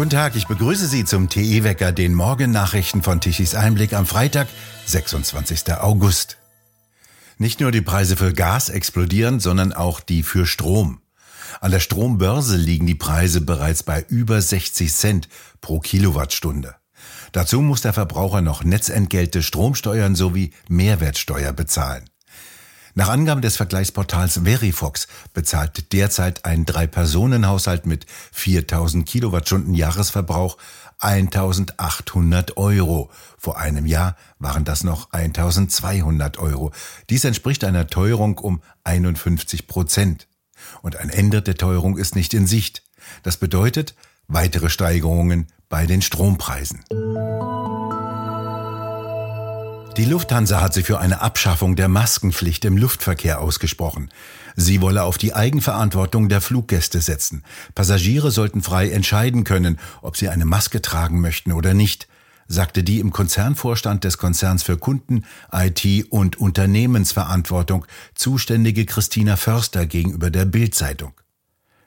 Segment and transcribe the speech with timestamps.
[0.00, 4.48] Guten Tag, ich begrüße Sie zum TE-Wecker, den Morgennachrichten von Tichys Einblick am Freitag,
[4.86, 5.74] 26.
[5.74, 6.38] August.
[7.36, 11.02] Nicht nur die Preise für Gas explodieren, sondern auch die für Strom.
[11.60, 15.28] An der Strombörse liegen die Preise bereits bei über 60 Cent
[15.60, 16.76] pro Kilowattstunde.
[17.32, 22.09] Dazu muss der Verbraucher noch Netzentgelte, Stromsteuern sowie Mehrwertsteuer bezahlen.
[22.94, 30.56] Nach Angaben des Vergleichsportals Verifox bezahlt derzeit ein Drei-Personen-Haushalt mit 4000 Kilowattstunden Jahresverbrauch
[30.98, 33.10] 1800 Euro.
[33.38, 36.72] Vor einem Jahr waren das noch 1200 Euro.
[37.08, 40.28] Dies entspricht einer Teuerung um 51 Prozent.
[40.82, 42.82] Und ein Ende der Teuerung ist nicht in Sicht.
[43.22, 43.94] Das bedeutet
[44.28, 46.84] weitere Steigerungen bei den Strompreisen.
[50.00, 54.08] Die Lufthansa hat sich für eine Abschaffung der Maskenpflicht im Luftverkehr ausgesprochen.
[54.56, 57.44] Sie wolle auf die Eigenverantwortung der Fluggäste setzen.
[57.74, 62.08] Passagiere sollten frei entscheiden können, ob sie eine Maske tragen möchten oder nicht,
[62.48, 67.84] sagte die im Konzernvorstand des Konzerns für Kunden, IT und Unternehmensverantwortung
[68.14, 71.12] zuständige Christina Förster gegenüber der Bild-Zeitung.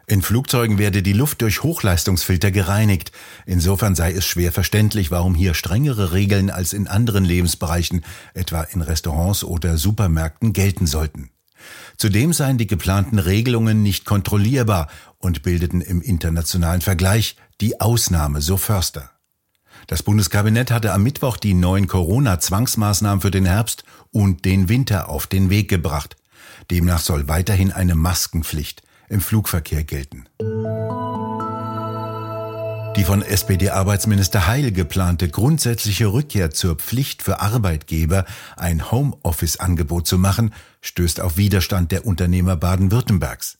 [0.05, 3.13] In Flugzeugen werde die Luft durch Hochleistungsfilter gereinigt.
[3.45, 8.81] Insofern sei es schwer verständlich, warum hier strengere Regeln als in anderen Lebensbereichen, etwa in
[8.81, 11.29] Restaurants oder Supermärkten, gelten sollten.
[11.95, 18.57] Zudem seien die geplanten Regelungen nicht kontrollierbar und bildeten im internationalen Vergleich die Ausnahme, so
[18.57, 19.09] Förster.
[19.87, 25.27] Das Bundeskabinett hatte am Mittwoch die neuen Corona-Zwangsmaßnahmen für den Herbst und den Winter auf
[25.27, 26.17] den Weg gebracht.
[26.71, 30.25] Demnach soll weiterhin eine Maskenpflicht im Flugverkehr gelten.
[32.95, 38.25] Die von SPD-Arbeitsminister Heil geplante grundsätzliche Rückkehr zur Pflicht für Arbeitgeber,
[38.55, 43.57] ein Homeoffice-Angebot zu machen, stößt auf Widerstand der Unternehmer Baden-Württembergs.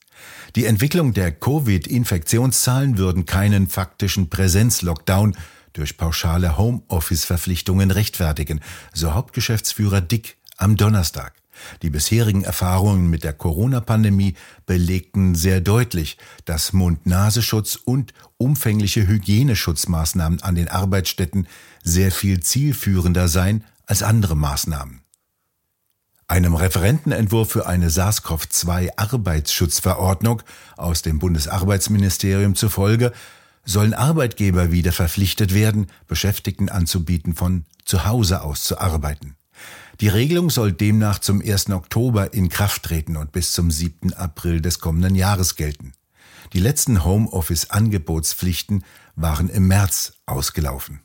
[0.55, 5.35] Die Entwicklung der Covid-Infektionszahlen würden keinen faktischen Präsenzlockdown
[5.73, 8.61] durch pauschale Homeoffice-Verpflichtungen rechtfertigen,
[8.93, 11.42] so Hauptgeschäftsführer Dick am Donnerstag.
[11.81, 14.35] Die bisherigen Erfahrungen mit der Corona-Pandemie
[14.65, 21.47] belegten sehr deutlich, dass Mund-Nasenschutz und umfängliche Hygieneschutzmaßnahmen an den Arbeitsstätten
[21.83, 25.01] sehr viel zielführender seien als andere Maßnahmen.
[26.27, 30.41] Einem Referentenentwurf für eine SARS-CoV-2-Arbeitsschutzverordnung
[30.77, 33.11] aus dem Bundesarbeitsministerium zufolge
[33.65, 39.35] sollen Arbeitgeber wieder verpflichtet werden, Beschäftigten anzubieten, von zu Hause aus zu arbeiten.
[40.03, 41.69] Die Regelung soll demnach zum 1.
[41.69, 44.11] Oktober in Kraft treten und bis zum 7.
[44.11, 45.93] April des kommenden Jahres gelten.
[46.51, 48.83] Die letzten Homeoffice-Angebotspflichten
[49.15, 50.99] waren im März ausgelaufen.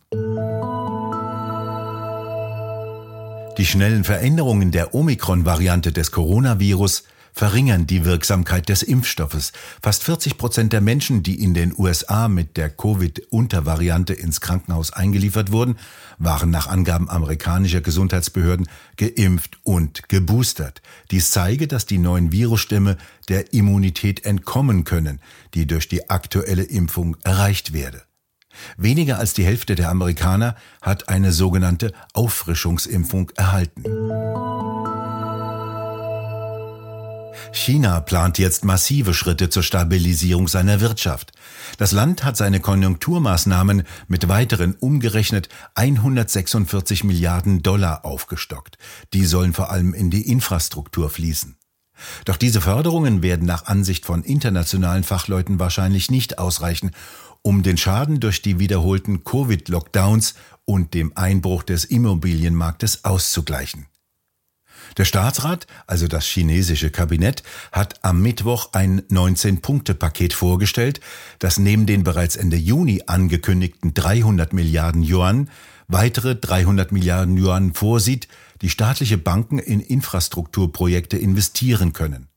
[3.57, 7.05] Die schnellen Veränderungen der Omikron-Variante des Coronavirus
[7.39, 9.53] verringern die Wirksamkeit des Impfstoffes.
[9.81, 15.53] Fast 40 Prozent der Menschen, die in den USA mit der Covid-Untervariante ins Krankenhaus eingeliefert
[15.53, 15.77] wurden,
[16.19, 20.83] waren nach Angaben amerikanischer Gesundheitsbehörden geimpft und geboostert.
[21.13, 22.97] Dies zeige, dass die neuen Virusstämme
[23.29, 25.21] der Immunität entkommen können,
[25.55, 28.03] die durch die aktuelle Impfung erreicht werde.
[28.77, 33.85] Weniger als die Hälfte der Amerikaner hat eine sogenannte Auffrischungsimpfung erhalten.
[37.53, 41.33] China plant jetzt massive Schritte zur Stabilisierung seiner Wirtschaft.
[41.77, 48.79] Das Land hat seine Konjunkturmaßnahmen mit weiteren umgerechnet 146 Milliarden Dollar aufgestockt.
[49.13, 51.57] Die sollen vor allem in die Infrastruktur fließen.
[52.25, 56.93] Doch diese Förderungen werden nach Ansicht von internationalen Fachleuten wahrscheinlich nicht ausreichen,
[57.43, 60.35] um den Schaden durch die wiederholten Covid-Lockdowns
[60.65, 63.87] und dem Einbruch des Immobilienmarktes auszugleichen.
[64.97, 71.01] Der Staatsrat, also das chinesische Kabinett, hat am Mittwoch ein 19-Punkte-Paket vorgestellt,
[71.39, 75.49] das neben den bereits Ende Juni angekündigten 300 Milliarden Yuan
[75.89, 78.29] weitere 300 Milliarden Yuan vorsieht,
[78.61, 82.29] die staatliche Banken in Infrastrukturprojekte investieren können.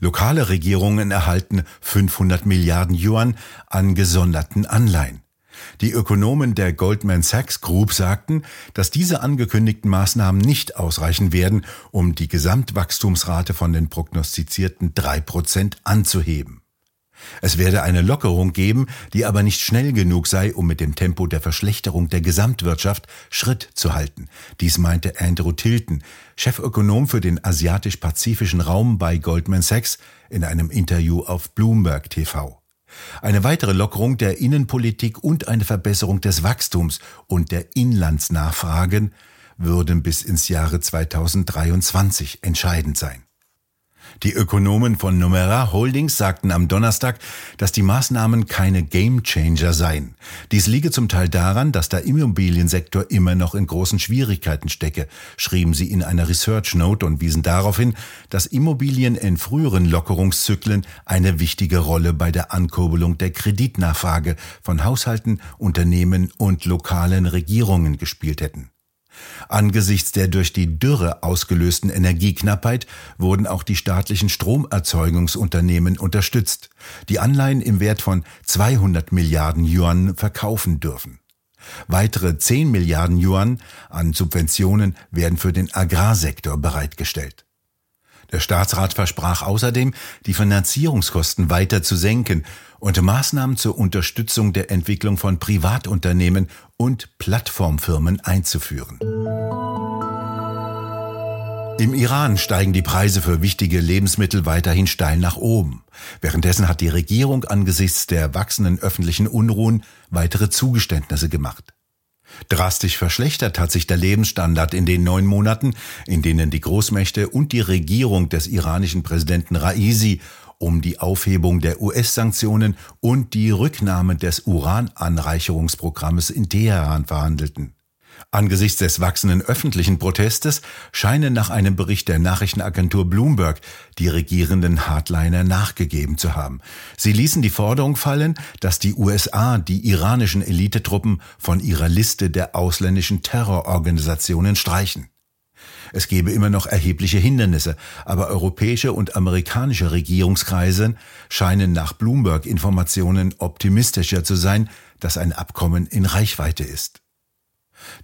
[0.00, 3.36] Lokale Regierungen erhalten 500 Milliarden Yuan
[3.66, 5.22] an gesonderten Anleihen.
[5.80, 8.42] Die Ökonomen der Goldman Sachs Group sagten,
[8.74, 15.78] dass diese angekündigten Maßnahmen nicht ausreichen werden, um die Gesamtwachstumsrate von den prognostizierten drei Prozent
[15.84, 16.60] anzuheben.
[17.40, 21.26] Es werde eine Lockerung geben, die aber nicht schnell genug sei, um mit dem Tempo
[21.26, 24.28] der Verschlechterung der Gesamtwirtschaft Schritt zu halten.
[24.60, 26.02] Dies meinte Andrew Tilton,
[26.36, 29.98] Chefökonom für den asiatisch-pazifischen Raum bei Goldman Sachs,
[30.28, 32.60] in einem Interview auf Bloomberg TV.
[33.22, 39.12] Eine weitere Lockerung der Innenpolitik und eine Verbesserung des Wachstums und der Inlandsnachfragen
[39.58, 43.22] würden bis ins Jahre 2023 entscheidend sein.
[44.22, 47.18] Die Ökonomen von Numera Holdings sagten am Donnerstag,
[47.58, 50.14] dass die Maßnahmen keine Gamechanger seien.
[50.52, 55.74] Dies liege zum Teil daran, dass der Immobiliensektor immer noch in großen Schwierigkeiten stecke, schrieben
[55.74, 57.94] sie in einer Research Note und wiesen darauf hin,
[58.30, 65.40] dass Immobilien in früheren Lockerungszyklen eine wichtige Rolle bei der Ankurbelung der Kreditnachfrage von Haushalten,
[65.58, 68.70] Unternehmen und lokalen Regierungen gespielt hätten.
[69.48, 72.86] Angesichts der durch die Dürre ausgelösten Energieknappheit
[73.18, 76.70] wurden auch die staatlichen Stromerzeugungsunternehmen unterstützt,
[77.08, 81.20] die Anleihen im Wert von 200 Milliarden Yuan verkaufen dürfen.
[81.88, 87.45] Weitere 10 Milliarden Yuan an Subventionen werden für den Agrarsektor bereitgestellt.
[88.32, 89.94] Der Staatsrat versprach außerdem,
[90.26, 92.44] die Finanzierungskosten weiter zu senken
[92.78, 98.98] und Maßnahmen zur Unterstützung der Entwicklung von Privatunternehmen und Plattformfirmen einzuführen.
[101.78, 105.84] Im Iran steigen die Preise für wichtige Lebensmittel weiterhin steil nach oben.
[106.22, 111.75] Währenddessen hat die Regierung angesichts der wachsenden öffentlichen Unruhen weitere Zugeständnisse gemacht.
[112.48, 115.74] Drastisch verschlechtert hat sich der Lebensstandard in den neun Monaten,
[116.06, 120.20] in denen die Großmächte und die Regierung des iranischen Präsidenten Raisi
[120.58, 127.75] um die Aufhebung der US-Sanktionen und die Rücknahme des Urananreicherungsprogrammes in Teheran verhandelten.
[128.30, 133.60] Angesichts des wachsenden öffentlichen Protestes scheinen nach einem Bericht der Nachrichtenagentur Bloomberg
[133.98, 136.60] die regierenden Hardliner nachgegeben zu haben.
[136.96, 142.54] Sie ließen die Forderung fallen, dass die USA die iranischen Elitetruppen von ihrer Liste der
[142.54, 145.08] ausländischen Terrororganisationen streichen.
[145.92, 150.94] Es gebe immer noch erhebliche Hindernisse, aber europäische und amerikanische Regierungskreise
[151.28, 154.68] scheinen nach Bloomberg-Informationen optimistischer zu sein,
[155.00, 157.00] dass ein Abkommen in Reichweite ist.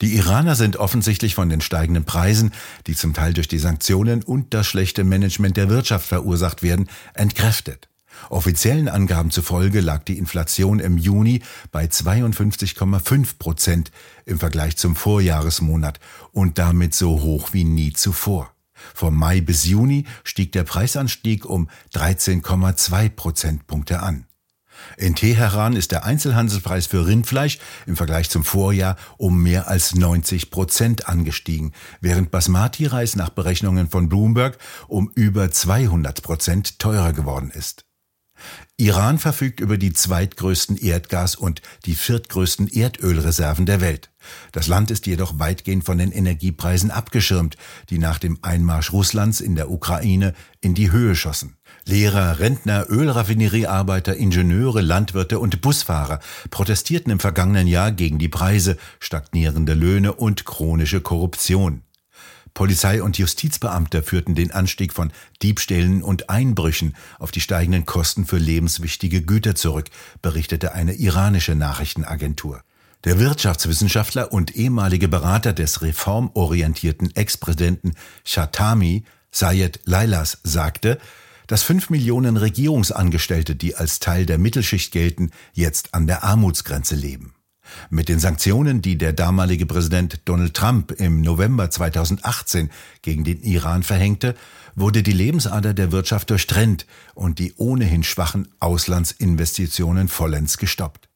[0.00, 2.52] Die Iraner sind offensichtlich von den steigenden Preisen,
[2.86, 7.88] die zum Teil durch die Sanktionen und das schlechte Management der Wirtschaft verursacht werden, entkräftet.
[8.30, 13.90] Offiziellen Angaben zufolge lag die Inflation im Juni bei 52,5 Prozent
[14.26, 15.98] im Vergleich zum Vorjahresmonat
[16.32, 18.52] und damit so hoch wie nie zuvor.
[18.94, 24.26] Vom Mai bis Juni stieg der Preisanstieg um 13,2 Prozentpunkte an.
[24.96, 30.50] In Teheran ist der Einzelhandelspreis für Rindfleisch im Vergleich zum Vorjahr um mehr als 90
[30.50, 34.58] Prozent angestiegen, während Basmati-Reis nach Berechnungen von Bloomberg
[34.88, 37.84] um über 200 Prozent teurer geworden ist.
[38.76, 44.11] Iran verfügt über die zweitgrößten Erdgas- und die viertgrößten Erdölreserven der Welt.
[44.50, 47.56] Das Land ist jedoch weitgehend von den Energiepreisen abgeschirmt,
[47.90, 51.56] die nach dem Einmarsch Russlands in der Ukraine in die Höhe schossen.
[51.84, 56.20] Lehrer, Rentner, Ölraffineriearbeiter, Ingenieure, Landwirte und Busfahrer
[56.50, 61.82] protestierten im vergangenen Jahr gegen die Preise, stagnierende Löhne und chronische Korruption.
[62.55, 65.11] Polizei und Justizbeamte führten den Anstieg von
[65.43, 69.87] Diebstählen und Einbrüchen auf die steigenden Kosten für lebenswichtige Güter zurück,
[70.20, 72.62] berichtete eine iranische Nachrichtenagentur.
[73.05, 77.94] Der Wirtschaftswissenschaftler und ehemalige Berater des reformorientierten Ex-Präsidenten
[78.25, 80.99] Shatami, Sayed Lailas, sagte,
[81.52, 87.34] dass fünf Millionen Regierungsangestellte, die als Teil der Mittelschicht gelten, jetzt an der Armutsgrenze leben.
[87.90, 92.70] Mit den Sanktionen, die der damalige Präsident Donald Trump im November 2018
[93.02, 94.34] gegen den Iran verhängte,
[94.76, 101.10] wurde die Lebensader der Wirtschaft durchtrennt und die ohnehin schwachen Auslandsinvestitionen vollends gestoppt.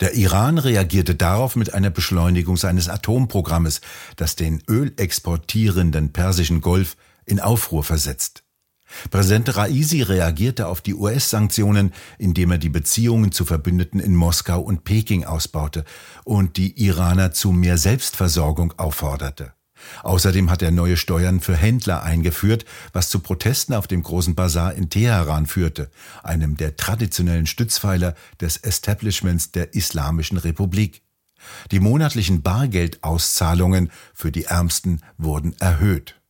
[0.00, 3.82] Der Iran reagierte darauf mit einer Beschleunigung seines Atomprogrammes,
[4.16, 8.42] das den ölexportierenden Persischen Golf in Aufruhr versetzt.
[9.10, 14.84] Präsident Raisi reagierte auf die US-Sanktionen, indem er die Beziehungen zu Verbündeten in Moskau und
[14.84, 15.84] Peking ausbaute
[16.24, 19.52] und die Iraner zu mehr Selbstversorgung aufforderte.
[20.02, 24.74] Außerdem hat er neue Steuern für Händler eingeführt, was zu Protesten auf dem großen Bazar
[24.74, 25.90] in Teheran führte,
[26.22, 31.02] einem der traditionellen Stützpfeiler des Establishments der Islamischen Republik.
[31.70, 36.20] Die monatlichen Bargeldauszahlungen für die Ärmsten wurden erhöht.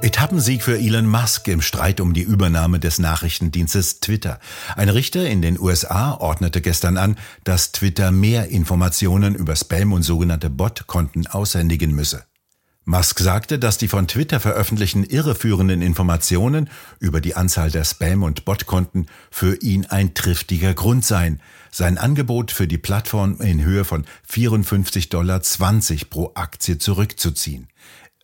[0.00, 4.38] Etappensieg für Elon Musk im Streit um die Übernahme des Nachrichtendienstes Twitter.
[4.76, 10.02] Ein Richter in den USA ordnete gestern an, dass Twitter mehr Informationen über Spam und
[10.02, 12.24] sogenannte Bot-Konten aushändigen müsse.
[12.84, 18.44] Musk sagte, dass die von Twitter veröffentlichten irreführenden Informationen über die Anzahl der Spam- und
[18.44, 24.06] Bot-Konten für ihn ein triftiger Grund seien, sein Angebot für die Plattform in Höhe von
[24.30, 25.40] 54,20 Dollar
[26.08, 27.68] pro Aktie zurückzuziehen.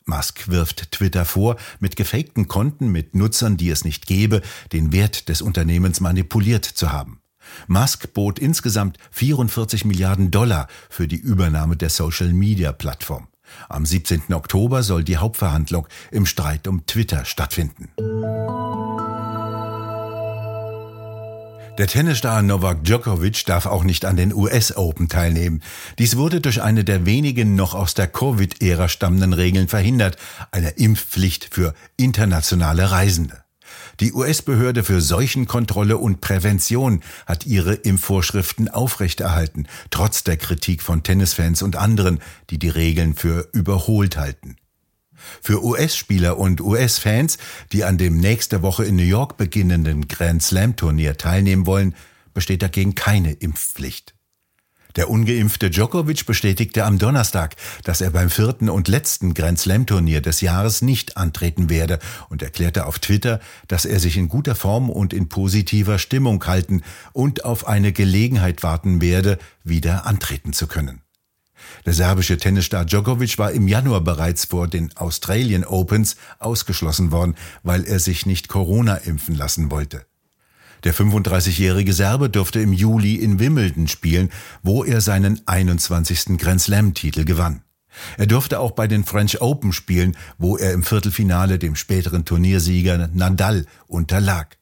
[0.06, 4.42] Musk wirft Twitter vor, mit gefakten Konten mit Nutzern, die es nicht gebe,
[4.72, 7.20] den Wert des Unternehmens manipuliert zu haben.
[7.66, 13.28] Musk bot insgesamt 44 Milliarden Dollar für die Übernahme der Social-Media-Plattform.
[13.68, 14.32] Am 17.
[14.32, 17.90] Oktober soll die Hauptverhandlung im Streit um Twitter stattfinden.
[21.76, 25.60] Der Tennisstar Novak Djokovic darf auch nicht an den US Open teilnehmen.
[25.98, 30.16] Dies wurde durch eine der wenigen noch aus der Covid-Ära stammenden Regeln verhindert,
[30.52, 33.42] eine Impfpflicht für internationale Reisende.
[33.98, 41.60] Die US-Behörde für Seuchenkontrolle und Prävention hat ihre Impfvorschriften aufrechterhalten, trotz der Kritik von Tennisfans
[41.60, 44.56] und anderen, die die Regeln für überholt halten.
[45.42, 47.38] Für US-Spieler und US-Fans,
[47.72, 51.94] die an dem nächste Woche in New York beginnenden Grand Slam-Turnier teilnehmen wollen,
[52.32, 54.14] besteht dagegen keine Impfpflicht.
[54.96, 60.20] Der ungeimpfte Djokovic bestätigte am Donnerstag, dass er beim vierten und letzten Grand Slam Turnier
[60.20, 64.90] des Jahres nicht antreten werde und erklärte auf Twitter, dass er sich in guter Form
[64.90, 71.03] und in positiver Stimmung halten und auf eine Gelegenheit warten werde, wieder antreten zu können.
[71.86, 77.84] Der serbische Tennisstar Djokovic war im Januar bereits vor den Australian Opens ausgeschlossen worden, weil
[77.84, 80.06] er sich nicht Corona impfen lassen wollte.
[80.84, 84.30] Der 35-jährige Serbe durfte im Juli in Wimbledon spielen,
[84.62, 86.36] wo er seinen 21.
[86.38, 87.62] Grand Slam-Titel gewann.
[88.18, 93.08] Er durfte auch bei den French Open spielen, wo er im Viertelfinale dem späteren Turniersieger
[93.12, 94.58] Nadal unterlag.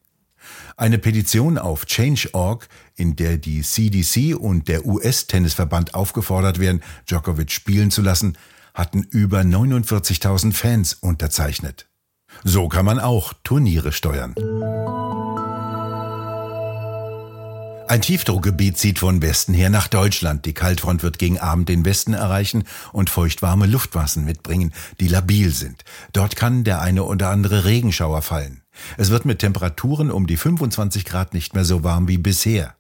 [0.77, 7.91] Eine Petition auf Change.org, in der die CDC und der US-Tennisverband aufgefordert werden, Djokovic spielen
[7.91, 8.37] zu lassen,
[8.75, 11.89] hatten über 49.000 Fans unterzeichnet.
[12.45, 14.35] So kann man auch Turniere steuern.
[17.89, 20.47] Ein Tiefdruckgebiet zieht von Westen her nach Deutschland.
[20.47, 25.85] Die Kaltfront wird gegen Abend den Westen erreichen und feuchtwarme Luftmassen mitbringen, die labil sind.
[26.15, 28.62] Dort kann der eine oder andere Regenschauer fallen.
[28.97, 32.75] Es wird mit Temperaturen um die 25 Grad nicht mehr so warm wie bisher.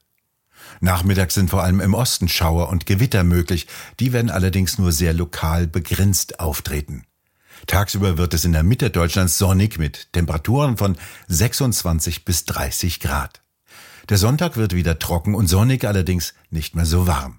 [0.80, 3.66] Nachmittags sind vor allem im Osten Schauer und Gewitter möglich.
[4.00, 7.04] Die werden allerdings nur sehr lokal begrenzt auftreten.
[7.66, 10.96] Tagsüber wird es in der Mitte Deutschlands sonnig mit Temperaturen von
[11.28, 13.40] 26 bis 30 Grad.
[14.08, 17.38] Der Sonntag wird wieder trocken und sonnig, allerdings nicht mehr so warm.